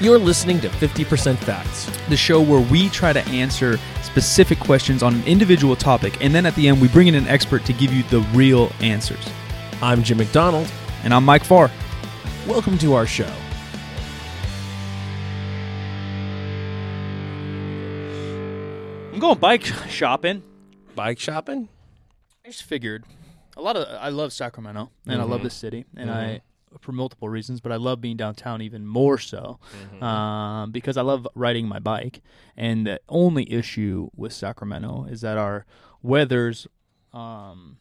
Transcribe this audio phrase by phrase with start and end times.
[0.00, 1.84] You're listening to 50% Facts.
[2.08, 6.46] the show where we try to answer specific questions on an individual topic, and then
[6.46, 9.28] at the end, we bring in an expert to give you the real answers.
[9.82, 10.72] I'm Jim McDonald.
[11.04, 11.70] And I'm Mike Farr.
[12.46, 13.30] Welcome to our show.
[19.12, 20.42] I'm going bike shopping.
[20.94, 21.68] Bike shopping?
[22.42, 23.04] I just figured
[23.54, 25.44] a lot of I love Sacramento and I love mm-hmm.
[25.44, 26.18] the city and mm-hmm.
[26.18, 26.40] I
[26.78, 29.58] for multiple reasons, but I love being downtown even more so
[30.00, 32.20] um, because I love riding my bike.
[32.56, 35.66] And the only issue with Sacramento is that our
[36.02, 36.66] weather's
[37.12, 37.78] um,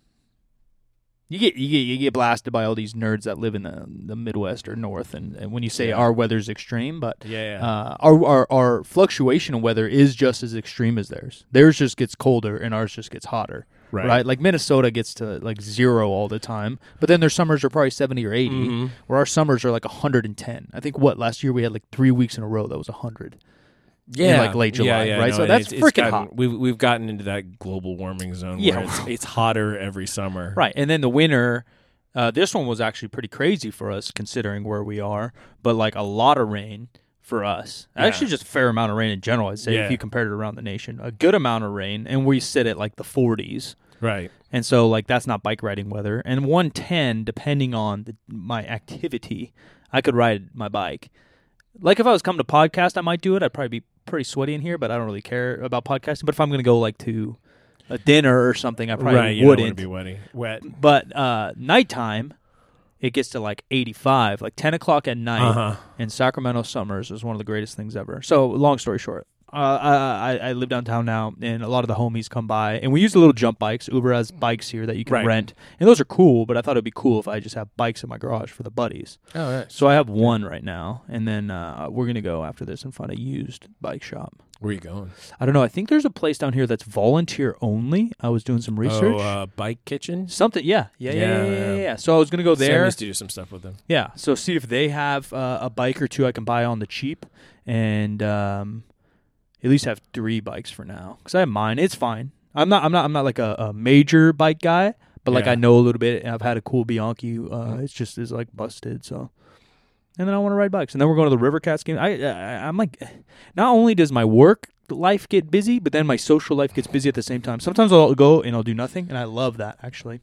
[1.27, 3.85] you get you get you get blasted by all these nerds that live in the
[3.87, 5.95] the Midwest or North, and, and when you say Yeah.
[5.97, 7.59] our weather's extreme, but Yeah.
[7.61, 11.45] uh, our, our our fluctuation of weather is just as extreme as theirs.
[11.51, 13.67] Theirs just gets colder and ours just gets hotter.
[13.91, 14.25] Right.
[14.25, 17.89] Like Minnesota gets to like zero all the time, but then their summers are probably
[17.89, 18.89] seventy or 80 Mhm.
[19.07, 20.67] where our summers are like hundred and ten.
[20.73, 22.87] I think what last year we had like three weeks in a row that was
[22.87, 23.37] hundred.
[24.11, 25.29] yeah, like, late July, Yeah, yeah, right?
[25.31, 26.35] no, So that's it's- it's freaking gotten- hot.
[26.35, 28.77] We've we've gotten into that global warming zone Yeah.
[28.77, 30.53] where it's, it's hotter every summer.
[30.57, 31.65] Right, and then the winter.
[32.15, 35.31] Uh, this one was actually pretty crazy for us considering where we are,
[35.61, 36.87] but like a lot of rain
[37.29, 37.87] for us.
[37.95, 38.05] Yeah.
[38.05, 39.49] Actually, just a fair amount of rain in general.
[39.49, 39.85] I'd say Yeah.
[39.85, 42.65] if you compared it around the nation, a good amount of rain, and we sit
[42.67, 43.75] at like the 40s.
[44.01, 44.31] Right.
[44.51, 46.21] And so, like, that's not bike riding weather.
[46.25, 49.53] And 110, depending on the, my activity,
[49.93, 51.09] I could ride my bike.
[51.79, 53.43] Like, if I was coming to podcast, I might do it.
[53.43, 56.25] I'd probably be pretty sweaty in here, but I don't really care about podcasting.
[56.25, 57.37] But if I'm going to go, like, to
[57.89, 59.29] a dinner or something, I probably right.
[59.35, 59.77] You don't want wouldn't.
[59.77, 60.61] to be wetty, wet.
[60.81, 62.33] but uh, nighttime,
[62.99, 65.75] it gets to like 85, like 10 o'clock at night Uh-huh.
[65.97, 68.21] in Sacramento summers is one of the greatest things ever.
[68.21, 71.87] So, long story short, uh, I, I I live downtown now, and a lot of
[71.87, 73.87] the homies come by, and we use the little jump bikes.
[73.87, 75.25] Uber has bikes here that you can Right.
[75.25, 76.45] rent, and those are cool.
[76.45, 78.63] But I thought it'd be cool if I just have bikes in my garage for
[78.63, 79.17] the buddies.
[79.35, 79.71] Oh, right.
[79.71, 82.93] So I have one right now, and then uh, we're gonna go after this and
[82.93, 84.33] find a used bike shop.
[84.59, 85.11] Where are you going?
[85.39, 85.63] I don't know.
[85.63, 88.11] I think there's a place down here that's volunteer only.
[88.19, 89.15] I was doing some research.
[89.15, 90.27] Oh, uh, bike kitchen.
[90.27, 91.81] Something, yeah, yeah, yeah, yeah, Yeah, yeah, yeah.
[91.81, 91.95] yeah.
[91.95, 92.83] So I was gonna go Sam there.
[92.85, 93.75] used to do some stuff with them.
[93.87, 94.09] Yeah.
[94.15, 96.87] So see if they have uh, a bike or two I can buy on the
[96.87, 97.25] cheap,
[97.65, 98.83] and um,
[99.63, 101.17] at least have three bikes for now.
[101.19, 101.79] Because I have mine.
[101.79, 102.31] It's fine.
[102.55, 102.83] I'm not.
[102.83, 103.05] I'm not.
[103.05, 104.93] I'm not like a, a major bike guy,
[105.23, 105.51] but like Yeah.
[105.51, 106.23] I know a little bit.
[106.23, 107.37] And I've had a cool Bianchi.
[107.39, 109.05] Uh, It's just is like busted.
[109.05, 109.31] So.
[110.17, 111.81] And then I want to ride bikes, and then we're going to the River Cats
[111.81, 111.97] game.
[111.97, 113.01] I, I I'm like,
[113.55, 117.07] not only does my work life get busy, but then my social life gets busy
[117.07, 117.61] at the same time.
[117.61, 120.19] Sometimes I'll go and I'll do nothing, and I love that actually.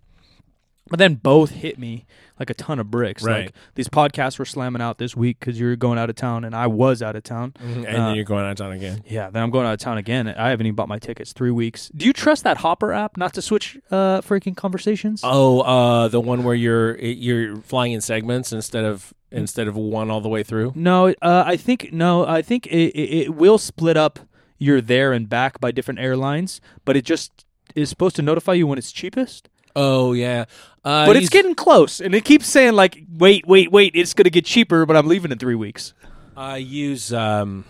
[0.88, 2.06] But then both hit me
[2.38, 3.24] like a ton of bricks.
[3.24, 3.46] Right.
[3.46, 6.54] Like these podcasts were slamming out this week because you're going out of town and
[6.54, 7.54] I was out of town.
[7.58, 9.02] And Uh, then you're going out of town again.
[9.06, 10.28] Yeah, then I'm going out of town again.
[10.28, 11.32] I haven't even bought my tickets.
[11.32, 11.90] Three weeks.
[11.96, 15.22] Do you trust that Hopper app not to switch uh freaking conversations?
[15.24, 20.08] Oh, uh, the one where you're you're flying in segments instead of instead of one
[20.08, 20.72] all the way through.
[20.76, 22.24] No, uh, I think no.
[22.26, 24.20] I think it, it, it will split up
[24.58, 27.44] You're there and back by different airlines, but it just
[27.74, 29.48] is supposed to notify you when it's cheapest.
[29.76, 30.46] Oh yeah,
[30.84, 33.92] uh, but it's he's- getting close, and it keeps saying like, "Wait, wait, wait!
[33.94, 35.92] It's gonna get cheaper," but I'm leaving in three weeks.
[36.36, 37.64] I use um,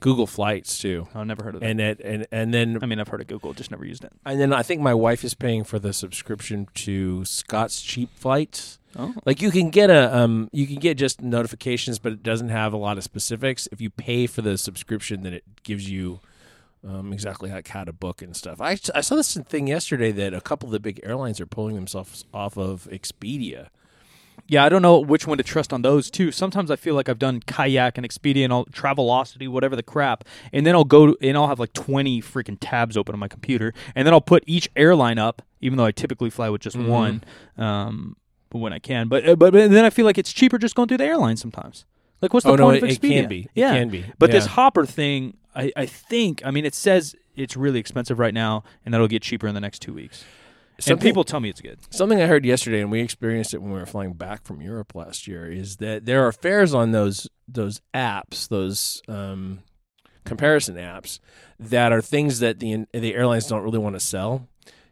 [0.00, 1.66] Google Flights too, I've never heard of that.
[1.70, 4.12] and it and and then I mean, I've heard of Google, just never used it.
[4.24, 8.78] and then I think my wife is paying for the subscription to Scott's Cheap Flights.
[8.96, 12.48] Oh, Like you can get a um, you can get just notifications, but it doesn't
[12.48, 13.68] have a lot of specifics.
[13.72, 16.20] If you pay for the subscription, then it gives you
[16.86, 18.60] um, exactly like how to book and stuff.
[18.60, 21.74] I I saw this thing yesterday that a couple of the big airlines are pulling
[21.74, 23.68] themselves off of Expedia.
[24.46, 24.64] yeah.
[24.64, 26.30] I don't know which one to trust on those too.
[26.32, 30.24] Sometimes I feel like I've done kayak and Expedia and all Travelocity, whatever the crap,
[30.52, 33.28] and then I'll go to, and I'll have like 20 freaking tabs open on my
[33.28, 36.76] computer, and then I'll put each airline up, even though I typically fly with just
[36.76, 36.86] Mhm.
[36.88, 37.24] one,
[37.58, 38.16] um,
[38.50, 39.08] when I can.
[39.08, 41.36] But, uh, but but then I feel like it's cheaper just going through the airline
[41.36, 41.84] sometimes.
[42.22, 43.20] Like, what's the oh point it, of it Expedia?
[43.20, 43.40] can be.
[43.42, 44.04] It Yeah, can be.
[44.18, 48.32] But this Hopper thing, I, I think, I mean, it says it's really expensive right
[48.32, 50.24] now, and that'll get cheaper in the next two weeks.
[50.86, 51.78] and people tell me it's good.
[51.92, 54.94] Something I heard yesterday, and we experienced it when we were flying back from Europe
[54.94, 59.60] last year, is that there are fares on those those apps, those um,
[60.24, 61.18] comparison apps,
[61.58, 64.46] that are things that the the airlines don't really want to sell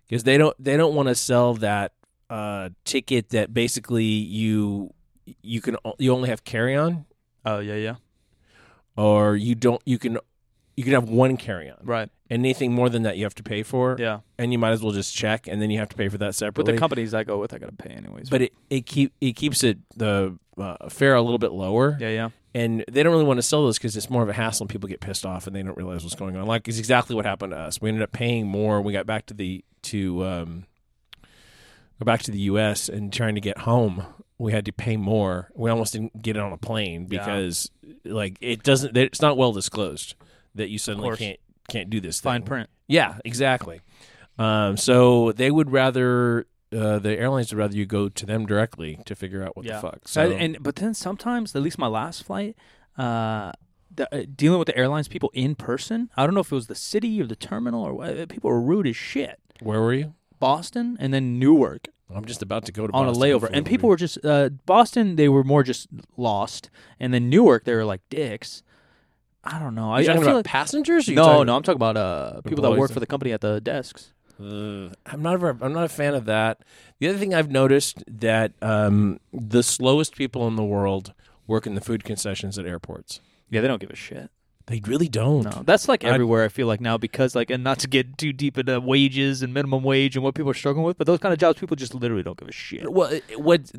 [0.08, 1.93] because they don't they don't want to sell that
[2.29, 4.93] uh, ticket that basically you
[5.43, 7.06] you can you only have carry on
[7.44, 7.94] Oh yeah, yeah,
[8.96, 10.19] or you don't you can
[10.76, 11.78] you can have one carry on.
[11.82, 14.20] right, Anything more than that you have to pay for, yeah.
[14.38, 16.34] and you might as well just check, and then you have to pay for that
[16.34, 16.50] separately.
[16.50, 16.73] But separately.
[16.75, 18.28] the companies I go with, I gotta pay anyways.
[18.28, 22.08] but it, it keep it keeps it the uh, fare a little bit lower, yeah,
[22.08, 22.28] yeah.
[22.55, 24.70] and they don't really want to sell those because it's more of a hassle and
[24.70, 26.46] people get pissed off and they don't realize what's going on.
[26.46, 27.81] Like it's exactly what happened to us.
[27.81, 28.82] We ended up paying more.
[28.82, 30.67] We got back to the to um,
[31.23, 32.88] go back to the U.S.
[32.88, 34.05] and trying to get home.
[34.37, 35.50] we had to pay more.
[35.55, 37.70] We almost didn't get it on a plane because
[38.05, 38.96] like it doesn't.
[38.96, 40.17] It's not well disclosed
[40.56, 42.20] that you suddenly can't can't do this.
[42.20, 42.69] Fine print.
[42.87, 43.81] Yeah, exactly.
[44.38, 48.99] Um, so they would rather uh, the airlines would rather you go to them directly
[49.06, 49.76] to figure out what Yeah.
[49.76, 50.08] the fuck.
[50.08, 52.56] So, So and but then sometimes, at least my last flight,
[52.99, 53.53] uh,
[53.94, 56.11] the, uh, dealing with the airlines people in person.
[56.17, 58.29] I don't know if it was the city or the terminal or what.
[58.29, 59.41] People were rude as shit.
[59.61, 60.14] where were you?
[60.38, 63.88] Boston and then Newark I'm just about to go to on a layover, and people
[63.88, 65.17] were just uh, Boston.
[65.17, 66.70] They were more just lost,
[67.00, 68.62] and then Newark they were like dicks.
[69.46, 69.90] I don't know.
[69.93, 71.08] I, Are you I talking feel about like passengers?
[71.08, 71.56] No, talking- no.
[71.56, 74.12] I'm talking about uh, people that work for the company at the desks.
[74.40, 75.43] Uh, I'm not.
[75.43, 76.60] A, I'm not a fan of that.
[76.98, 81.14] The other thing I've noticed that um, the slowest people in the world
[81.46, 83.20] work in the food concessions at airports.
[83.48, 84.31] Yeah, they don't give a shit.
[84.66, 85.44] They really don't.
[85.44, 86.42] No, that's like everywhere.
[86.44, 89.54] I feel like now because like, and not to get too deep into wages and
[89.54, 91.94] minimum wage and what people are struggling with, but those kind of jobs, people just
[91.94, 92.92] literally don't give a shit.
[92.92, 93.70] Well, what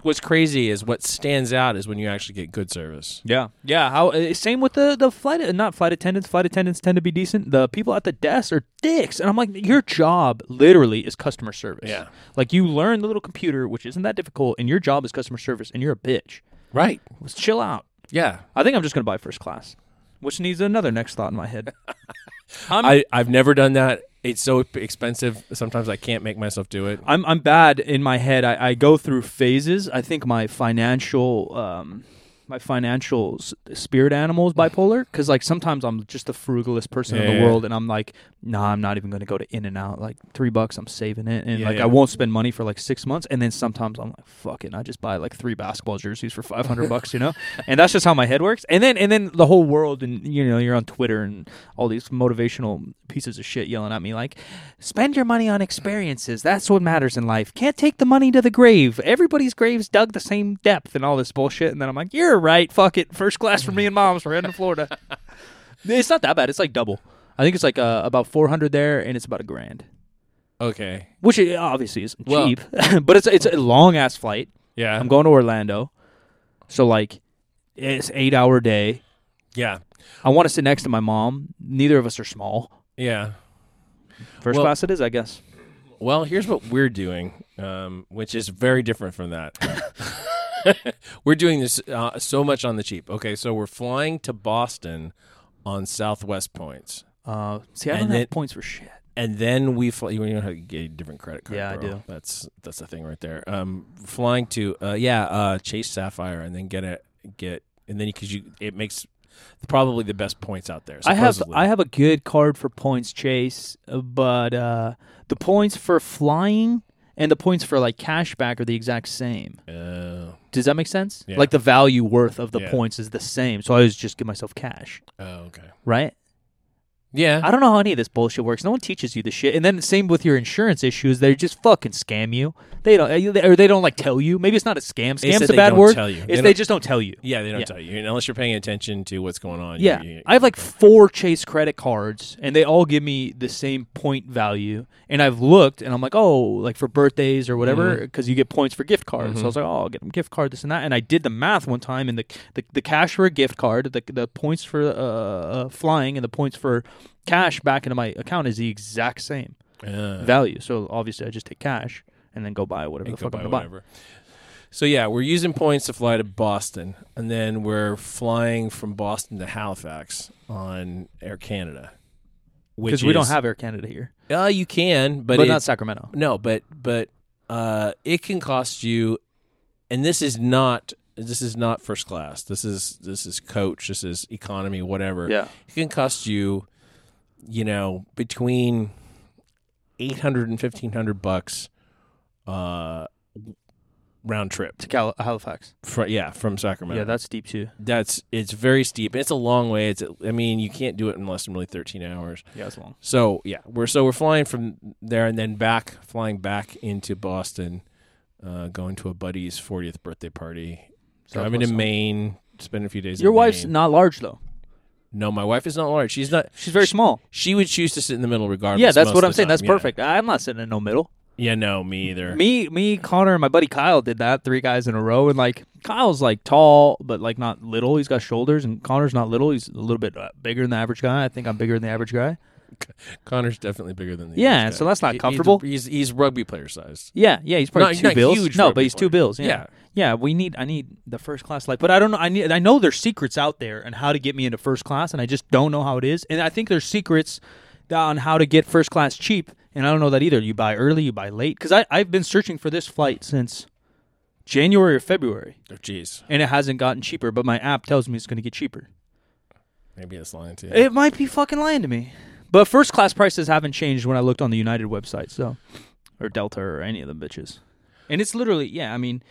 [0.00, 3.20] what's crazy is what stands out is when you actually get good service.
[3.22, 3.90] Yeah, yeah.
[3.90, 6.26] How uh, same with the the flight, not flight attendants.
[6.26, 7.50] Flight attendants tend to be decent.
[7.50, 11.52] The people at the desk are dicks, and I'm like, your job literally is customer
[11.52, 11.90] service.
[11.90, 12.06] Yeah.
[12.36, 15.38] like you learn the little computer, which isn't that difficult, and your job is customer
[15.38, 16.40] service, and you're a bitch.
[16.72, 17.02] Right.
[17.20, 17.84] Let's chill out.
[18.10, 18.38] Yeah.
[18.56, 19.76] I think I'm just gonna buy first class,
[20.20, 21.72] which needs another next thought in my head.
[22.68, 24.02] I'm, I I've never done that.
[24.22, 25.42] It's so expensive.
[25.52, 27.00] Sometimes I can't make myself do it.
[27.06, 28.44] I'm I'm bad in my head.
[28.44, 29.88] I, I go through phases.
[29.88, 32.04] I think my financial um
[32.50, 33.38] my financial
[33.72, 37.38] spirit animal is bipolar because like sometimes I'm just the frugalest person in Yeah.
[37.38, 38.12] the world and I'm like
[38.42, 40.86] nah I'm not even going to go to In and Out like three bucks I'm
[40.88, 41.84] saving it and Yeah, like yeah.
[41.84, 44.74] I won't spend money for like six months and then sometimes I'm like fuck it
[44.74, 47.32] I just buy like three basketball jerseys for five hundred bucks you know
[47.68, 50.26] and that's just how my head works and then and then the whole world and
[50.26, 54.12] you know you're on Twitter and all these motivational pieces of shit yelling at me
[54.12, 54.36] like
[54.82, 56.42] Spend your money on experiences.
[56.42, 57.52] That's what matters in life.
[57.52, 58.98] Can't take the money to the grave.
[59.00, 61.70] Everybody's grave's dug the same depth and all this bullshit.
[61.70, 62.72] And then I'm like, you're right.
[62.72, 63.14] Fuck it.
[63.14, 64.24] First class for me and mom's.
[64.24, 64.88] We're heading to Florida.
[65.84, 66.50] it's not that bad.
[66.50, 67.00] It's like double.
[67.38, 69.84] I think it's like uh, about 400 there and it's about a grand,
[70.60, 71.08] Okay.
[71.20, 72.60] which it obviously isn't Well- cheap,
[73.02, 74.48] but it's it's a long ass flight.
[74.76, 74.98] Yeah.
[74.98, 75.90] I'm going to Orlando.
[76.68, 77.20] So like
[77.76, 79.02] it's eight hour day.
[79.54, 79.78] yeah.
[80.24, 81.54] I want to sit next to my mom.
[81.60, 82.84] Neither of us are small.
[82.96, 83.32] Yeah.
[84.40, 85.40] First Well- class it is, I guess.
[85.98, 89.56] Well, here's what we're doing, um, which is very different from that.
[91.24, 93.08] we're doing this uh, so much on the cheap.
[93.10, 95.12] Okay, so we're flying to Boston
[95.66, 98.90] on Southwest points, Uh, see, I And don't then- have points for shit.
[99.16, 100.10] and then we fly.
[100.10, 101.56] You know how to get a different credit card?
[101.58, 102.02] Yeah, I do.
[102.06, 103.42] That's that's the thing right there.
[103.46, 107.00] Um, flying to uh, yeah, uh, Chase Sapphire, and then get a
[107.36, 109.06] get, and then because you it makes
[109.68, 111.00] probably the best points out there.
[111.06, 111.42] I have.
[111.52, 114.94] I have a good card for points chase, uh, but uh,
[115.28, 116.82] the points for flying
[117.20, 119.60] and the points for like cashback are the exact same.
[119.68, 121.22] Uh, Does that make sense?
[121.28, 121.36] Yeah.
[121.38, 122.70] Like the value worth of the Yeah.
[122.70, 125.68] points is the same, so I always just give myself cash, oh, okay.
[125.84, 126.14] right?
[127.12, 127.40] Yeah.
[127.42, 128.62] I don't know how any of this bullshit works.
[128.64, 129.54] No one teaches you the shit.
[129.54, 131.18] And then same with your insurance issues.
[131.20, 132.54] They just fucking scam you.
[132.82, 134.38] They don't, uh, or they don't like tell you.
[134.38, 135.16] Maybe it's not a scam.
[135.18, 135.94] Scam's a bad don't word.
[135.94, 136.24] tell you.
[136.24, 137.14] They they, just don't tell you.
[137.20, 137.66] Yeah, they don't Yeah.
[137.66, 139.80] tell you unless you're paying attention to what's going on.
[139.80, 143.32] Yeah, you- you- I have like four Chase credit cards, and they all give me
[143.36, 144.86] the same point value.
[145.10, 148.48] And I've looked, and I'm like, oh, like for birthdays or whatever, because you get
[148.48, 149.34] points for gift cards.
[149.34, 149.46] So I Mhm.
[149.46, 150.82] was like, oh, I'll get them gift card, this and that.
[150.84, 152.24] And I did the math one time, and the
[152.54, 156.24] the, the cash for a gift card, the the points for uh, uh, flying, and
[156.24, 156.82] the points for
[157.26, 159.54] cash back into my account is the exact same
[159.84, 160.60] Uh, value.
[160.60, 162.04] So obviously, I just take cash
[162.34, 163.80] and then go buy whatever the fuck I'm gonna buy.
[164.72, 169.38] So yeah, we're using points to fly to Boston, and then we're flying from Boston
[169.40, 171.92] to Halifax on Air Canada.
[172.80, 176.10] Because we don't have Air Canada here, Uh, you can, but, but, it- not Sacramento.
[176.14, 177.08] no, but but
[177.48, 179.18] uh, it can cost you,
[179.90, 182.42] and this is not this is not first class.
[182.44, 183.88] This is this is coach.
[183.88, 184.80] This is economy.
[184.82, 185.28] Whatever.
[185.28, 186.66] Yeah, it can cost you,
[187.48, 188.90] you know, between
[189.98, 191.68] 800 and 1500 bucks
[192.46, 193.06] uh
[194.24, 194.76] round trip.
[194.78, 195.74] to Cal- Halifax.
[195.82, 197.00] Fr- yeah, from Sacramento.
[197.00, 197.68] Yeah, that's steep too.
[197.78, 199.14] that's it's very steep.
[199.16, 199.88] It's a long way.
[199.90, 202.42] It's I mean, you can't do it in less than really 13 hours.
[202.54, 202.96] Yeah, it's long.
[203.00, 207.82] So, yeah, we're so we're flying from there and then back flying back into Boston
[208.44, 210.80] uh going to a buddy's 40th birthday party.
[211.32, 211.76] Driving to Southwest.
[211.78, 213.72] Maine, spend a few days Your in wife's Maine.
[213.72, 214.38] not large though.
[215.12, 216.12] No, my wife is not large.
[216.12, 217.20] She's not She's very small.
[217.30, 218.80] she would choose to sit in the middle regardless.
[218.82, 219.48] Yeah, that's what I'm saying.
[219.48, 219.66] That's time.
[219.68, 219.74] Yeah.
[219.74, 219.98] perfect.
[220.00, 221.10] I'm not sitting in no middle.
[221.36, 222.36] Yeah, no, me either.
[222.36, 224.44] Me, me, Connor, and my buddy Kyle did that.
[224.44, 227.96] Three guys in a row, and like Kyle's like tall, but like not little.
[227.96, 229.50] He's got shoulders, and Connor's not little.
[229.50, 231.24] He's a little bit uh, bigger than the average guy.
[231.24, 232.36] I think I'm bigger than the average guy.
[233.24, 235.58] Connor's definitely bigger than the Yeah, so that's not He- he's- comfortable.
[235.60, 237.10] He's, he's rugby player sized.
[237.14, 238.38] Yeah, yeah, he's probably Not- two bills.
[238.38, 239.38] huge no, but he's two bills.
[239.40, 239.46] Yeah.
[239.46, 239.66] Yeah.
[239.94, 242.16] Yeah, We need, I need the first class life, but I don't know.
[242.18, 244.84] I need, I know there's secrets out there and how to get me into first
[244.84, 246.24] class, and I just don't know how it is.
[246.30, 247.40] And I think there's secrets
[247.92, 250.38] on how to get first class cheap, and I don't know that either.
[250.40, 253.66] You buy early, you buy late, because I I've been searching for this flight since
[254.44, 256.22] January or February, Oh, jeez.
[256.28, 257.30] and it hasn't gotten cheaper.
[257.30, 258.88] But my app tells me it's going to get cheaper.
[259.96, 260.72] Maybe it's lying to you.
[260.72, 262.12] It might be fucking lying to me.
[262.50, 265.56] But first class prices haven't changed when I looked on the United website, so
[266.20, 267.58] or Delta or any of them bitches.
[268.08, 268.92] And it's literally, yeah.
[268.92, 269.22] I mean,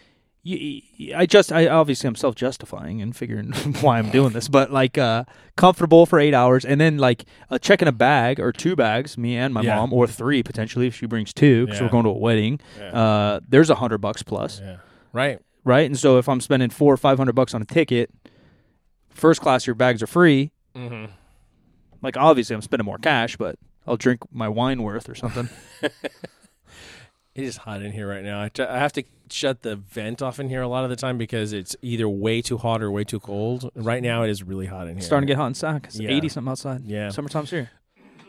[0.45, 4.97] I just, I obviously I'm self justifying and figuring why I'm doing this, but like
[4.97, 5.25] uh
[5.57, 9.35] comfortable for eight hours, and then like uh, checking a bag or two bags, me
[9.35, 9.75] and my Yeah.
[9.75, 11.85] mom, or three potentially if she brings two, because Yeah.
[11.87, 12.59] we're going to a wedding.
[12.79, 12.85] Yeah.
[12.91, 14.77] Uh, there's a hundred bucks plus, yeah.
[15.11, 15.39] Right.
[15.65, 15.85] right?
[15.85, 18.09] And so if I'm spending four or five hundred bucks on a ticket,
[19.09, 20.51] first class your bags are free.
[20.75, 21.11] Mm-hmm.
[22.01, 25.49] Like obviously I'm spending more cash, but I'll drink my wine worth or something.
[27.39, 28.41] It is hot in here right now.
[28.41, 30.95] I, t- I have to shut the vent off in here a lot of the
[30.95, 33.69] time because it's either way too hot or way too cold.
[33.75, 35.01] Right now, it is really hot in here.
[35.01, 35.85] Starting to get hot inside.
[35.85, 36.09] It's Yeah.
[36.09, 36.81] 80 something outside.
[36.85, 37.09] Yeah.
[37.09, 37.69] Summertime's here.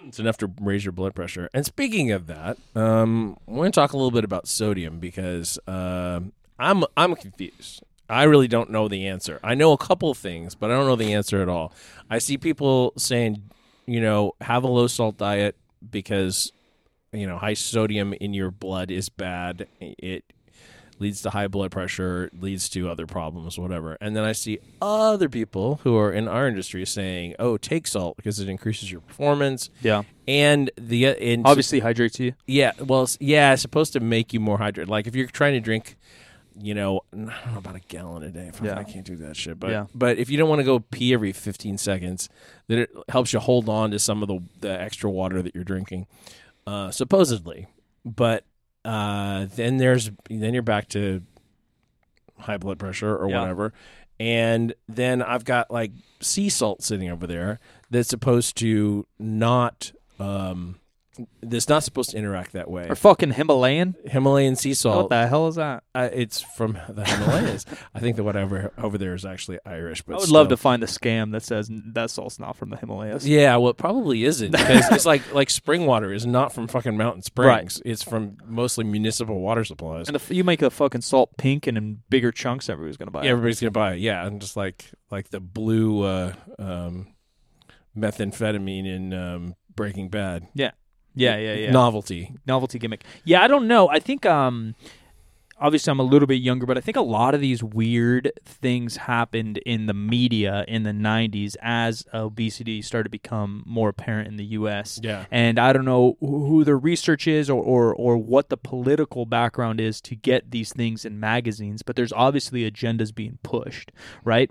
[0.07, 1.49] It's enough to raise your blood pressure.
[1.53, 5.59] And speaking of that, um, I going to talk a little bit about sodium because
[5.67, 7.83] um I'm I'm confused.
[8.09, 9.41] I really don't know the answer.
[9.43, 11.73] I know a couple things, but I don't know the answer at all.
[12.09, 13.43] I see people saying,
[13.87, 15.57] you know, have a low salt diet
[15.91, 16.53] because
[17.13, 19.67] you know high sodium in your blood is bad.
[19.81, 20.25] It
[20.99, 23.97] leads to high blood pressure, leads to other problems, whatever.
[24.03, 28.17] And then I see other people who are in our industry saying, "Oh, take salt
[28.17, 30.03] because it increases your performance." Yeah.
[30.29, 32.35] And the uh, and Obviously hydrates you.
[32.47, 34.89] yeah, well, yeah, it's supposed to make you more hydrated.
[34.89, 35.97] Like if you're trying to drink,
[36.61, 38.51] you know, I don't know about a gallon a day.
[38.63, 38.79] Yeah.
[38.79, 39.59] I can't do that shit.
[39.59, 39.87] But Yeah.
[39.95, 42.29] but if you don't want to go pee every 15 seconds,
[42.69, 45.65] then it helps you hold on to some of the the extra water that you're
[45.65, 46.07] drinking,
[46.71, 47.67] uh, supposedly.
[48.05, 48.45] But
[48.85, 51.23] uh, then there's then you're back to
[52.39, 53.41] high blood pressure or Yeah.
[53.41, 53.73] whatever.
[54.19, 57.59] And then I've got like sea salt sitting over there
[57.91, 60.80] that's supposed to not um
[61.43, 62.87] that's not supposed to interact that way.
[62.89, 63.95] Or fucking Himalayan.
[64.07, 64.97] Himalayan sea salt.
[64.97, 65.83] what the hell is that?
[65.95, 67.67] Uh, it's from the Himalayas.
[67.95, 70.03] I think the whatever over there is actually Irish.
[70.03, 72.77] But I would love to find the scam that says that salt's not from the
[72.77, 73.27] Himalayas.
[73.27, 76.97] Yeah, well, it probably isn't because it's like like spring water is not from fucking
[76.97, 77.81] mountain springs.
[77.85, 80.09] It's from mostly municipal water supplies.
[80.09, 83.23] And if you make the fucking salt pink and in bigger chunks, everybody's gonna buy
[83.25, 83.33] Yeah, it.
[83.33, 84.01] everybody's gonna buy it.
[84.01, 87.09] Yeah, and just like like the blue uh, um,
[87.97, 90.49] methamphetamine in um, Breaking Bad.
[90.55, 90.71] Yeah,
[91.15, 91.55] yeah, yeah.
[91.55, 91.71] Yeah.
[91.71, 92.35] novelty.
[92.47, 93.05] Novelty gimmick.
[93.25, 93.89] Yeah, I don't know.
[93.89, 94.75] I think um
[95.61, 98.97] obviously I'm a little bit younger, but I think a lot of these weird things
[98.97, 104.37] happened in the media in the 90s as obesity started to become more apparent in
[104.37, 104.99] the US.
[105.03, 105.27] Yeah.
[105.31, 109.81] And I don't know who the research is or, or, or what the political background
[109.81, 113.93] is to get these things in magazines, but there's obviously agendas being pushed,
[114.25, 114.51] right?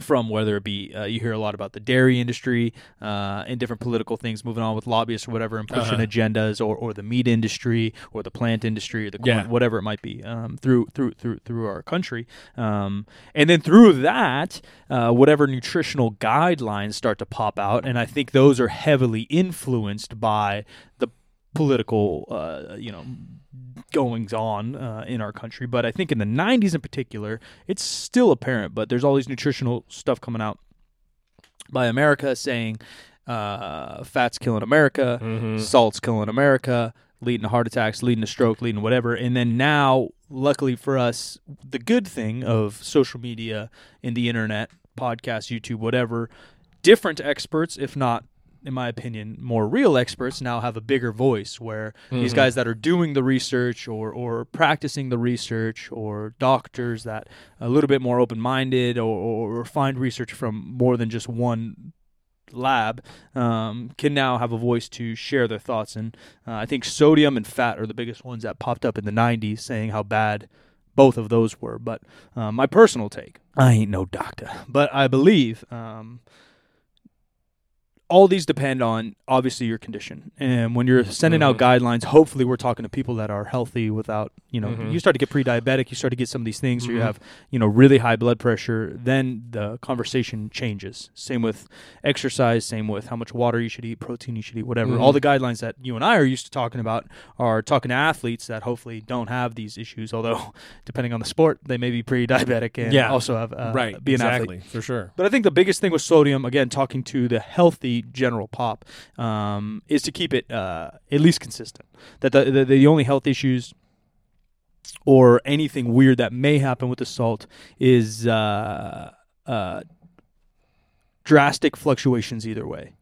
[0.00, 3.58] From whether it be, uh, you hear a lot about the dairy industry uh, and
[3.58, 6.02] different political things moving on with lobbyists or whatever and pushing Uh-huh.
[6.06, 9.46] agendas, or, or the meat industry, or the plant industry, or the corn, Yeah.
[9.46, 12.26] whatever it might be, um, through through through through our country,
[12.56, 14.60] um, and then through that,
[14.90, 20.20] uh, whatever nutritional guidelines start to pop out, and I think those are heavily influenced
[20.20, 20.64] by
[20.98, 21.08] the
[21.56, 23.04] political, uh, you know,
[23.92, 25.66] goings on uh, in our country.
[25.66, 28.74] But I think in the 90s in particular, it's still apparent.
[28.74, 30.58] But there's all these nutritional stuff coming out
[31.70, 32.78] by America saying
[33.26, 35.60] uh, fat's killing America, Mhm.
[35.60, 39.14] salt's killing America, leading to heart attacks, leading to stroke, leading to whatever.
[39.16, 43.68] And then now, luckily for us, the good thing of social media
[44.00, 46.30] and the internet, podcasts, YouTube, whatever,
[46.82, 48.24] different experts, if not
[48.66, 52.36] in my opinion, more real experts now have a bigger voice where these Mhm.
[52.36, 57.28] guys that are doing the research or, or practicing the research or doctors that
[57.60, 61.28] a little bit more open minded or, or, or find research from more than just
[61.28, 61.92] one
[62.52, 63.02] lab
[63.34, 65.96] um, can now have a voice to share their thoughts.
[65.96, 69.04] And uh, I think sodium and fat are the biggest ones that popped up in
[69.04, 70.48] the 90s saying how bad
[70.94, 71.78] both of those were.
[71.78, 72.02] But
[72.34, 76.20] uh, my personal take, I ain't no doctor, but I believe um,
[78.08, 80.30] all these depend on obviously your condition.
[80.38, 81.80] And when you're sending out Mhm.
[81.80, 84.92] guidelines, hopefully we're talking to people that are healthy without, you know, Mhm.
[84.92, 87.00] you start to get pre-diabetic, you start to get some of these things, or you
[87.00, 87.18] have,
[87.50, 91.10] you know, really high blood pressure, then the conversation changes.
[91.14, 91.66] Same with
[92.04, 94.96] exercise, same with how much water you should eat, protein you should eat, whatever.
[94.98, 97.06] All the guidelines that you and I are used to talking about
[97.40, 100.52] are talking to athletes that hopefully don't have these issues, although
[100.84, 103.10] depending on the sport, they may be pre-diabetic and Yeah.
[103.10, 104.02] also have uh, right.
[104.04, 104.50] be an athlete.
[104.58, 104.60] exactly.
[104.80, 105.12] For sure.
[105.16, 108.84] But I think the biggest thing with sodium, again, talking to the healthy general pop
[109.18, 111.86] um, is to keep it uh, at least consistent.
[112.20, 113.72] That the, the the only health issues
[115.04, 117.46] or anything weird that may happen with the salt
[117.78, 119.10] is uh,
[119.46, 119.82] uh,
[121.24, 122.92] drastic fluctuations either way.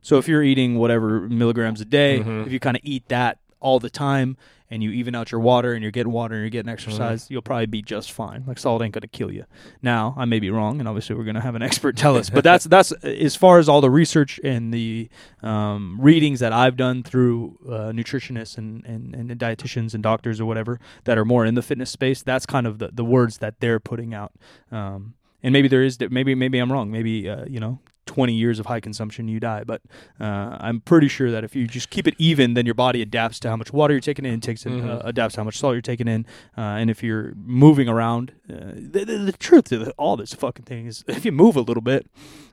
[0.00, 2.46] So if you're eating whatever milligrams a day, Mhm.
[2.46, 4.36] if you kind of eat that all the time
[4.70, 7.42] and you even out your water and you're getting water and you're getting exercise, you'll
[7.42, 8.44] probably be just fine.
[8.46, 9.44] Like salt ain't gonna kill you.
[9.82, 12.28] Now I may be wrong, and obviously we're gonna have an expert tell us.
[12.28, 15.08] But that's that's as far as all the research and the
[15.42, 20.44] um, readings that I've done through uh, nutritionists and, and and dietitians and doctors or
[20.44, 22.22] whatever that are more in the fitness space.
[22.22, 24.32] That's kind of the, the words that they're putting out.
[24.70, 26.90] Um, and maybe there is maybe maybe I'm wrong.
[26.90, 27.78] Maybe uh, you know
[28.14, 29.64] 20 years of high consumption you die.
[29.64, 29.82] But
[30.20, 33.40] uh, I'm pretty sure that if you just keep it even, then your body adapts
[33.40, 34.88] to how much water you're taking in, takes it, Mhm.
[34.88, 36.24] uh, adapts to how much salt you're taking in,
[36.56, 40.64] uh, and if you're moving around, uh, the, the, the truth of all this fucking
[40.64, 42.06] thing is, if you move a little bit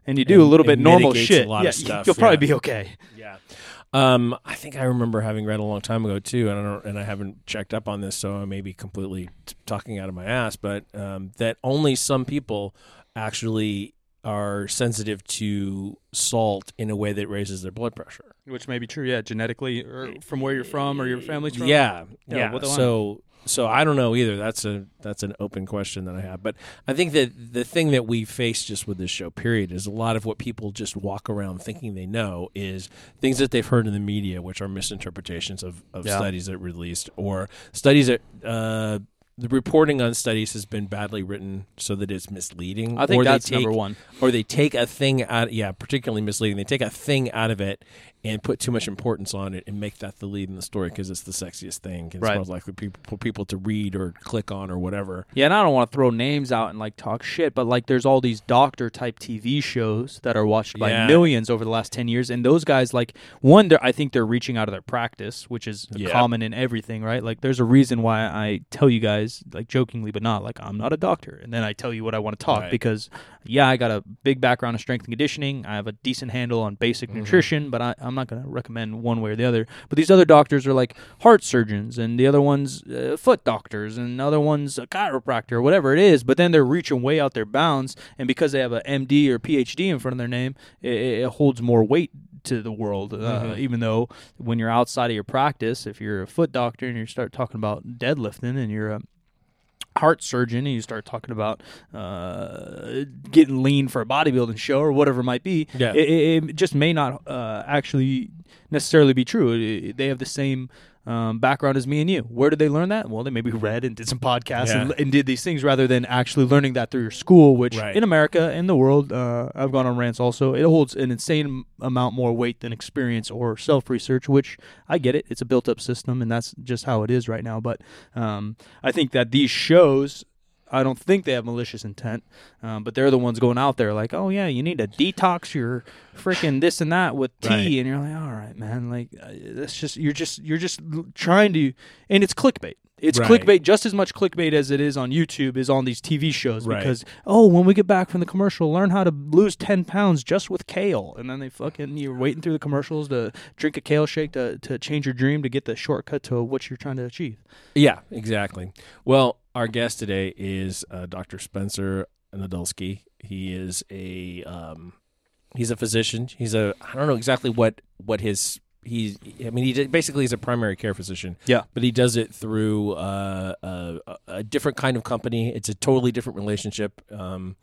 [0.08, 2.48] and you do It- a little bit normal shit, a lot yeah, stuff, you'll probably
[2.48, 2.54] yeah.
[2.54, 2.90] be okay.
[3.16, 3.36] Yeah.
[3.94, 6.86] Um, I think I remember having read a long time ago too, and I don't,
[6.86, 10.08] and I haven't checked up on this, so I may be completely t- talking out
[10.10, 10.56] of my ass.
[10.56, 12.74] But um, that only some people
[13.18, 18.36] actually are sensitive to salt in a way that raises their blood pressure.
[18.46, 21.68] Which may be true, yeah, genetically or from where you're from or your family's from.
[21.68, 22.60] Yeah, Yeah, yeah.
[22.62, 24.38] so so I don't know either.
[24.38, 26.44] That's a that's an open question that I have.
[26.44, 26.56] But
[26.88, 29.92] I think that the thing that we face just with this show, period, is a
[29.92, 32.88] lot of what people just walk around thinking they know is
[33.20, 36.18] things that they've heard in the media, which are misinterpretations of, of Yeah.
[36.18, 38.22] studies that released or studies that.
[38.44, 39.00] Uh,
[39.42, 43.00] the reporting on studies has been badly written so that it's misleading.
[43.00, 43.96] I think or that's they take, number one.
[44.22, 47.60] or they take a thing out yeah particularly misleading they take a thing out of
[47.60, 47.84] it
[48.24, 50.90] and put too much importance on it and make that the lead in the story
[50.90, 52.38] because it's the sexiest thing 'cause Right.
[52.38, 55.54] it's more likely people, for people to read or click on or whatever Yeah, and
[55.54, 58.22] I don't want to throw names out and like talk shit, but like there's all
[58.22, 61.08] these doctor type TV shows that are watched by Yeah.
[61.08, 64.26] millions over the last 10 years and those guys like one they're, I think they're
[64.26, 66.10] reaching out of their practice, which is Yeah.
[66.12, 67.24] common in everything, right?
[67.24, 70.78] Like there's a reason why I tell you guys like jokingly but not like I'm
[70.78, 72.72] not a doctor and then I tell you what I want to talk Right.
[72.72, 73.10] because
[73.44, 75.66] yeah, I got a big background in strength and conditioning.
[75.66, 77.20] I have a decent handle on basic Mm-hmm.
[77.20, 79.68] nutrition, but I, I'm not going to recommend one way or the other.
[79.90, 83.98] But these other doctors are like heart surgeons, and the other ones uh, foot doctors,
[83.98, 86.24] and the other ones a chiropractor or whatever it is.
[86.24, 89.40] But then they're reaching way out their bounds, and because they have a MD or
[89.40, 92.12] PhD in front of their name, it, it holds more weight
[92.44, 93.14] to the world.
[93.14, 93.58] Uh, Mhm.
[93.60, 97.06] Even though when you're outside of your practice, if you're a foot doctor and you
[97.06, 99.02] start talking about deadlifting, and you're a
[99.98, 101.62] heart surgeon and you start talking about
[101.94, 105.94] uh, getting lean for a bodybuilding show or whatever it might be, Yeah.
[105.94, 108.32] it, it, just may not uh, actually
[108.70, 109.52] necessarily be true.
[109.54, 110.70] It- they have the same
[111.06, 112.22] um, background as me and you.
[112.22, 113.10] Where did they learn that?
[113.10, 114.96] Well, they maybe read and did some podcasts and, Yeah.
[115.00, 117.96] and did these things rather than actually learning that through your school, which Right.
[117.96, 120.54] in America, in the world, uh, I've gone on rants also.
[120.54, 125.16] It holds an insane amount more weight than experience or self research, which I get
[125.16, 125.26] it.
[125.30, 127.60] It's a built up system, and that's just how it is right now.
[127.60, 127.82] But
[128.16, 130.24] um, I think that these shows.
[130.72, 132.24] I don't think they have malicious intent,
[132.64, 135.54] um, but they're the ones going out there like, oh yeah, you need to detox
[135.54, 135.84] your
[136.16, 137.60] freaking this and that with tea, Right.
[137.80, 140.80] and you're like, all right, man, like uh, that's just you're just you're just
[141.14, 141.74] trying to,
[142.10, 142.76] and it's clickbait.
[143.02, 143.30] It's Right.
[143.42, 146.68] clickbait just as much clickbait as it is on YouTube is on these TV shows
[146.68, 146.78] Right.
[146.80, 150.24] because oh when we get back from the commercial learn how to lose 10 pounds
[150.24, 153.82] just with kale and then they fucking you're waiting through the commercials to drink a
[153.82, 156.96] kale shake to, to change your dream to get the shortcut to what you're trying
[156.98, 157.38] to achieve.
[157.76, 158.72] yeah exactly
[159.04, 164.94] well our guest today is uh, dr spencer nadolsky he is a um,
[165.56, 169.64] he's a physician he's a i don't know exactly what what his he's i mean
[169.66, 171.64] he basically is a primary care physician Yeah.
[171.74, 175.54] but he does it through uh, a, a different kind of company.
[175.54, 177.02] It's a totally different relationship.
[177.12, 177.56] Um,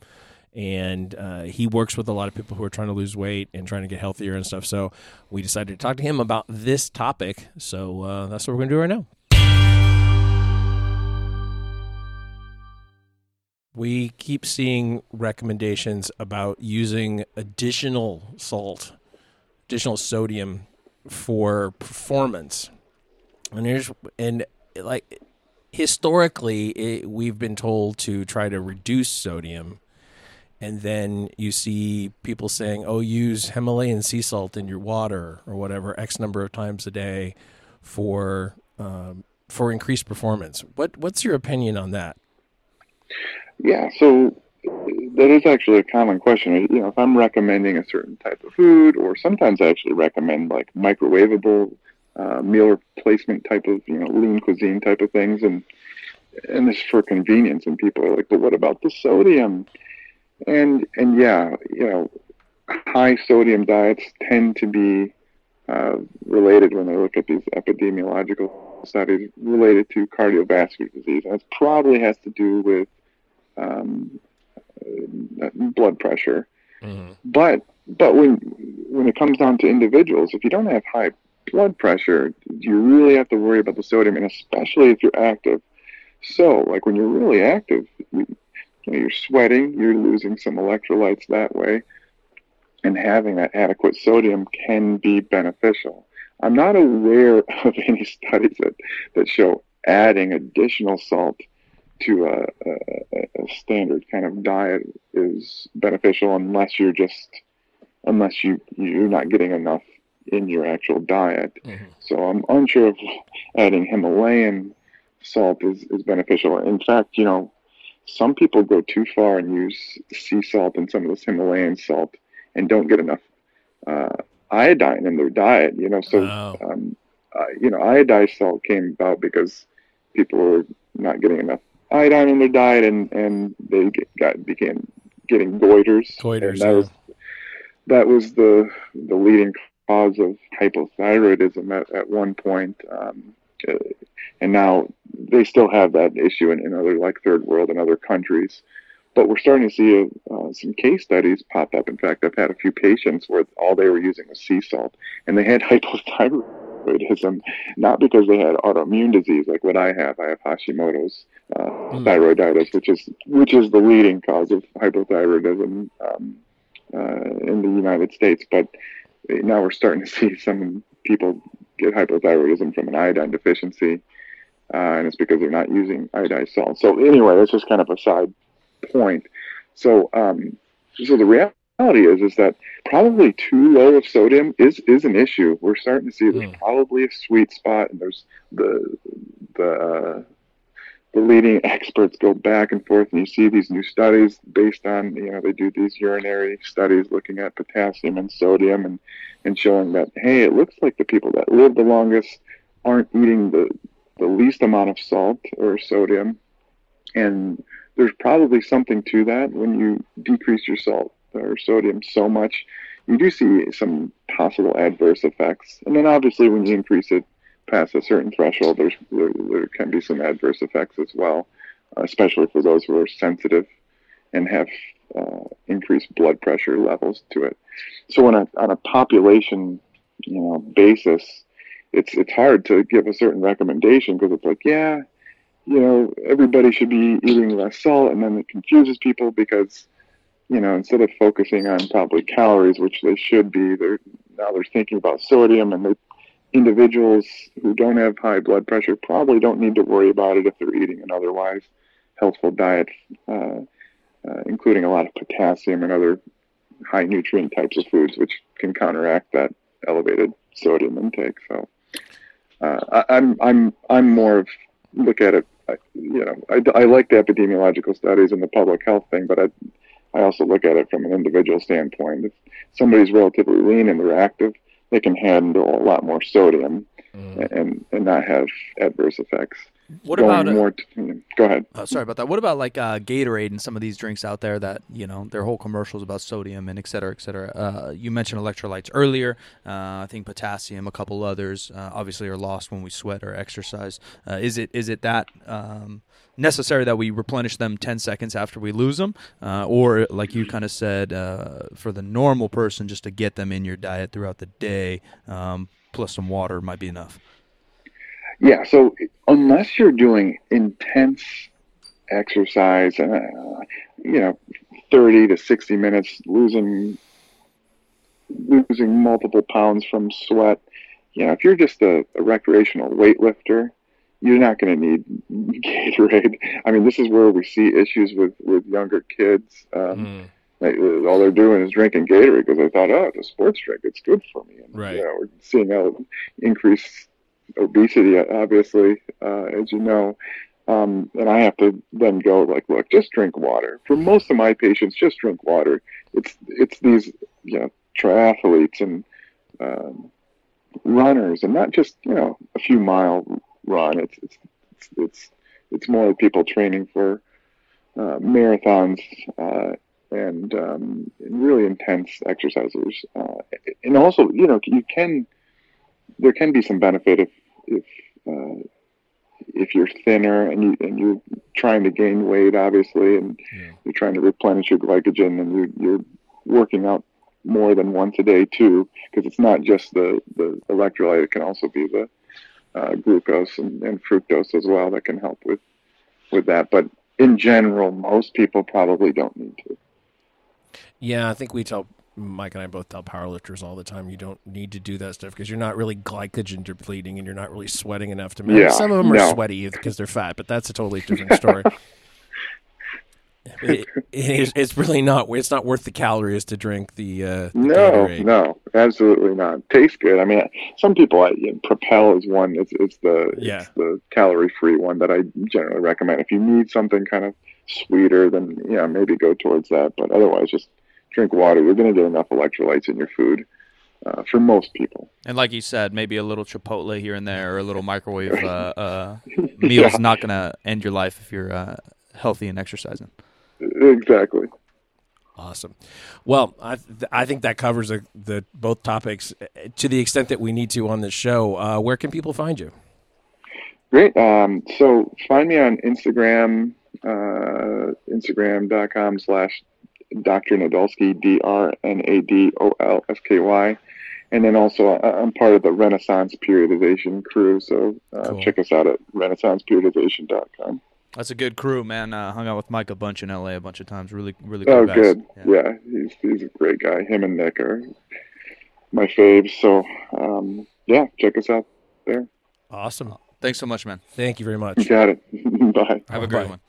[0.55, 3.49] and uh, he works with a lot of people who are trying to lose weight
[3.53, 4.65] and trying to get healthier and stuff.
[4.65, 4.93] So
[5.31, 7.49] we decided to talk to him about this topic.
[7.59, 9.07] So uh, that's what we're going to do right now.
[13.75, 18.93] We keep seeing recommendations about using additional salt,
[19.69, 20.67] additional sodium
[21.09, 22.71] for performance.
[23.53, 24.45] And here's and
[24.77, 25.21] like
[25.73, 29.81] historically, it, we've been told to try to reduce sodium,
[30.61, 35.55] and then you see people saying, "Oh, use Himalayan sea salt in your water or
[35.55, 37.35] whatever X number of times a day
[37.81, 42.17] for um, for increased performance." What what's your opinion on that?
[43.59, 44.41] Yeah, so
[45.19, 46.69] that is actually a common question.
[46.71, 50.49] You know, if I'm recommending a certain type of food, or sometimes I actually recommend
[50.49, 51.75] like microwavable
[52.15, 55.65] uh, meal replacement type of you know lean cuisine type of things, and
[56.49, 57.67] and this is for convenience.
[57.67, 59.67] And people are like, "But what about the sodium?"
[60.47, 62.11] And and yeah, you know,
[62.87, 65.13] high sodium diets tend to be
[65.69, 71.25] uh, related when they look at these epidemiological studies related to cardiovascular disease.
[71.25, 72.89] And it probably has to do with
[73.57, 74.21] um,
[75.55, 76.47] blood pressure.
[76.83, 77.13] Mm-hmm.
[77.25, 78.37] But but when
[78.91, 81.11] when it comes down to individuals, if you don't have high
[81.51, 85.61] blood pressure, you really have to worry about the sodium, and especially if you're active.
[86.23, 88.27] So, like when you're really active, you,
[88.87, 91.83] know, you're sweating, you're losing some electrolytes that way,
[92.85, 96.07] and having that adequate sodium can be beneficial.
[96.43, 98.75] I'm not aware of any studies that,
[99.15, 101.37] that show adding additional salt
[102.01, 104.83] to a, a, a standard kind of diet
[105.15, 107.29] is beneficial unless you're just
[108.05, 109.83] unless you you're not getting enough
[110.27, 111.53] in your actual diet.
[111.65, 111.85] Mm-hmm.
[112.01, 112.97] So I'm unsure if
[113.57, 114.75] adding Himalayan
[115.23, 116.59] salt is, is beneficial.
[116.59, 117.53] In fact, you know,
[118.07, 122.15] some people go too far and use sea salt and some of this Himalayan salt
[122.55, 123.21] and don't get enough
[123.87, 124.17] uh,
[124.51, 125.75] iodine in their diet.
[125.77, 126.57] You know, so oh.
[126.63, 126.97] um,
[127.39, 129.67] uh, you know, iodized salt came about because
[130.15, 134.87] people were not getting enough iodine in their diet, and and they get, got began
[135.29, 136.17] getting goiters.
[136.19, 136.59] Goiters.
[136.59, 136.73] that yeah.
[136.73, 136.91] was
[137.87, 139.53] that was the the leading
[139.87, 142.81] cause of hypothyroidism at, at one point.
[142.91, 143.35] Um,
[143.67, 143.75] uh,
[144.41, 144.87] and now
[145.19, 148.63] they still have that issue in, in other like third world and other countries.
[149.15, 151.89] But we're starting to see uh, some case studies pop up.
[151.89, 154.97] In fact, I've had a few patients where all they were using was sea salt,
[155.27, 155.63] and they had
[156.89, 157.41] hypothyroidism,
[157.77, 160.19] not because they had autoimmune disease like what I have.
[160.19, 161.25] I have Hashimoto's
[161.57, 162.05] uh, mm.
[162.05, 166.37] thyroiditis, which is which is the leading cause of hypothyroidism um,
[166.95, 168.45] uh, in the United States.
[168.51, 168.69] But
[169.29, 171.41] now we're starting to see some people
[171.79, 174.01] get hypothyroidism from an iodine deficiency,
[174.75, 176.79] uh, and it's because they're not using iodized salt.
[176.79, 178.33] So anyway, that's just kind of a side
[178.93, 179.25] point.
[179.75, 180.57] So um,
[181.05, 185.57] so the reality is is that probably too low of sodium is is an issue.
[185.61, 186.59] We're starting to see there's mm.
[186.59, 188.97] probably a sweet spot, and there's the
[189.55, 190.23] the uh,
[191.15, 195.15] the leading experts go back and forth, and you see these new studies based on
[195.15, 198.99] you know they do these urinary studies looking at potassium and sodium, and
[199.45, 202.41] and showing that hey, it looks like the people that live the longest
[202.85, 203.69] aren't eating the
[204.19, 206.37] the least amount of salt or sodium,
[207.15, 207.63] and
[207.97, 212.67] there's probably something to that when you decrease your salt or sodium so much
[213.07, 217.25] you do see some possible adverse effects and then obviously when you increase it
[217.69, 221.47] past a certain threshold, there's, there, there can be some adverse effects as well,
[221.97, 223.67] especially for those who are sensitive
[224.33, 224.67] and have
[225.19, 227.57] uh, increased blood pressure levels to it.
[228.11, 229.81] So on a on a population,
[230.21, 231.25] you know, basis,
[231.93, 235.03] it's it's hard to give a certain recommendation because it's like, yeah,
[235.65, 239.87] you know, everybody should be eating less salt, and then it confuses people because,
[240.49, 244.01] you know, instead of focusing on probably calories, which they should be, they're
[244.37, 245.95] now they're thinking about sodium, and they
[246.53, 247.27] individuals
[247.63, 250.75] who don't have high blood pressure probably don't need to worry about it if they're
[250.75, 251.63] eating an otherwise
[252.15, 252.89] healthful diet,
[253.29, 253.61] uh,
[254.29, 256.19] uh, including a lot of potassium and other
[256.91, 259.55] high nutrient types of foods, which can counteract that
[259.87, 261.37] elevated sodium intake.
[261.49, 261.69] So
[262.61, 264.49] uh, I, am I'm, I'm I'm more of
[264.95, 265.47] look at it.
[265.95, 269.51] You know, I, I like the epidemiological studies and the public health thing, but I
[270.15, 272.27] I also look at it from an individual standpoint.
[272.27, 272.33] If
[272.73, 274.55] somebody's relatively lean and they're active,
[274.91, 277.53] they can handle a lot more sodium mm.
[277.53, 278.47] and and not have
[278.81, 279.59] adverse effects.
[280.03, 280.71] What about uh, more?
[280.71, 281.65] To, go ahead.
[281.75, 282.29] Uh, sorry about that.
[282.29, 285.27] What about like uh, Gatorade and some of these drinks out there that you know
[285.31, 287.49] their whole commercials about sodium and et cetera, et cetera.
[287.55, 289.39] Uh, you mentioned electrolytes earlier.
[289.65, 293.35] Uh, I think potassium, a couple others, uh, obviously are lost when we sweat or
[293.35, 293.99] exercise.
[294.27, 296.03] is it is it that um,
[296.37, 300.65] necessary that we replenish them 10 seconds after we lose them or like you kind
[300.65, 301.11] of said
[301.75, 305.69] for the normal person just to get them in your diet throughout the day um,
[305.93, 307.19] plus some water might be enough
[308.41, 308.95] yeah, so
[309.27, 311.23] unless you're doing intense
[312.11, 313.21] exercise, uh,
[314.05, 314.39] you know,
[314.91, 316.99] 30 to 60 minutes, losing
[318.47, 320.61] losing multiple pounds from sweat,
[321.15, 323.71] you know, if you're just a, a recreational weightlifter,
[324.21, 325.05] you're not going to need
[325.65, 326.37] Gatorade.
[326.65, 329.67] I mean, this is where we see issues with with younger kids.
[329.75, 330.29] Um,
[330.63, 331.09] mm.
[331.09, 334.01] all they're doing is drinking Gatorade because they thought, oh, it's a sports drink, it's
[334.01, 334.59] good for me.
[334.65, 334.97] And, right.
[334.97, 335.91] You know, we're seeing a
[336.47, 337.08] increase
[337.57, 340.17] obesity, obviously, uh, as you know.
[340.67, 343.81] Um, and I have to then go like, look, just drink water.
[343.87, 345.81] For most of my patients, just drink water.
[346.13, 347.11] It's it's these
[347.45, 349.05] you know triathletes and
[349.61, 350.11] um,
[350.85, 353.25] runners, and not just you know a few mile
[353.67, 353.99] run.
[353.99, 354.39] It's it's
[354.73, 355.31] it's it's,
[355.71, 357.23] it's more people training for
[357.97, 359.01] uh, marathons
[359.39, 359.75] uh,
[360.11, 362.95] and, um, really intense exercisers.
[363.17, 363.43] Uh,
[363.85, 365.27] and also, you know, you can
[366.19, 367.31] there can be some benefit if
[367.67, 367.85] if
[368.27, 368.63] uh,
[369.55, 371.21] if you're thinner and you and you're
[371.57, 373.71] trying to gain weight, obviously, and yeah.
[373.85, 376.05] you're trying to replenish your glycogen, and you're, you're
[376.45, 377.05] working out
[377.45, 381.43] more than once a day too, because it's not just the the electrolyte; it can
[381.43, 382.09] also be the
[382.75, 385.61] uh, glucose and, and fructose as well that can help with
[386.31, 386.71] with that.
[386.71, 386.87] But
[387.19, 389.77] in general, most people probably don't need to.
[391.01, 391.87] Yeah, I think we tell
[392.19, 395.15] Mike and I both tell powerlifters all the time you don't need to do that
[395.15, 398.61] stuff because you're not really glycogen depleting and you're not really sweating enough to matter.
[398.61, 399.23] Yeah, Some of them no.
[399.23, 401.63] are sweaty because they're fat, but that's a totally different story.
[403.63, 405.29] it, it, it's really not.
[405.31, 407.25] It's not worth the calories to drink the.
[407.25, 408.25] Uh, the no, Gatorade.
[408.25, 409.69] no, absolutely not.
[409.71, 410.19] Tastes good.
[410.21, 410.43] I mean,
[410.77, 411.23] some people.
[411.23, 412.57] I, you know, Propel is one.
[412.57, 413.63] It's, it's the yeah.
[413.63, 415.19] It's the calorie free one that I
[415.51, 416.21] generally recommend.
[416.21, 417.35] If you need something kind of
[417.69, 419.95] sweeter, then yeah, maybe go towards that.
[419.97, 420.69] But otherwise, just
[421.13, 421.63] drink water.
[421.63, 423.45] You're going to get enough electrolytes in your food.
[424.07, 425.11] Uh, for most people.
[425.27, 428.33] And like you said, maybe a little Chipotle here and there, or a little microwave
[428.33, 429.17] uh, uh,
[429.59, 429.99] meal is yeah.
[429.99, 431.75] not going to end your life if you're uh,
[432.15, 433.11] healthy and exercising.
[433.61, 434.47] Exactly.
[435.37, 435.75] Awesome.
[436.25, 439.33] Well, I th- I think that covers the, the, both topics
[439.77, 441.57] to the extent that we need to on this show.
[441.57, 442.73] Uh, where can people find you?
[443.91, 444.17] Great.
[444.17, 446.73] Um, so find me on Instagram,
[447.05, 449.63] uh, Instagram.com slash
[450.23, 450.57] Dr.
[450.57, 453.77] Nadolsky, D R N A D O L S K Y.
[454.31, 457.61] And then also, I'm part of the Renaissance Periodization crew.
[457.61, 458.43] So uh, cool.
[458.43, 460.81] check us out at renaissanceperiodization.com.
[461.17, 462.13] That's a good crew, man.
[462.13, 464.13] Uh, hung out with Mike a bunch in LA a bunch of times.
[464.13, 464.97] Really, really cool Oh, guys.
[464.97, 465.23] good.
[465.39, 465.45] Yeah.
[465.47, 465.73] yeah.
[465.91, 467.03] he's he's a great guy.
[467.05, 467.83] Him and Nick are
[468.93, 469.51] my faves.
[469.61, 469.83] So,
[470.17, 471.67] um, yeah, check us out
[472.07, 472.27] there.
[472.71, 473.15] Awesome.
[473.41, 474.01] Thanks so much, man.
[474.13, 474.79] Thank you very much.
[474.79, 475.23] You got it.
[475.75, 476.03] Bye.
[476.11, 476.61] Have a great one.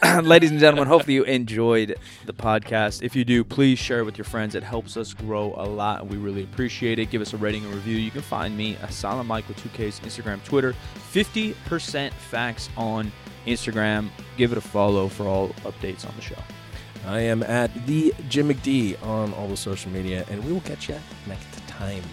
[0.22, 3.02] ladies and gentlemen, hopefully you enjoyed the podcast.
[3.02, 4.54] If you do, please share it with your friends.
[4.54, 7.10] It helps us grow a lot, and we really appreciate it.
[7.10, 7.96] Give us a rating and review.
[7.96, 10.74] You can find me, Asylum Mike with 2Ks, Instagram, Twitter.
[11.12, 13.10] 50% facts on
[13.46, 14.08] Instagram.
[14.36, 16.42] Give it a follow for all updates on the show.
[17.06, 20.88] I am at the Jim McD on all the social media, and we will catch
[20.88, 22.04] you next time.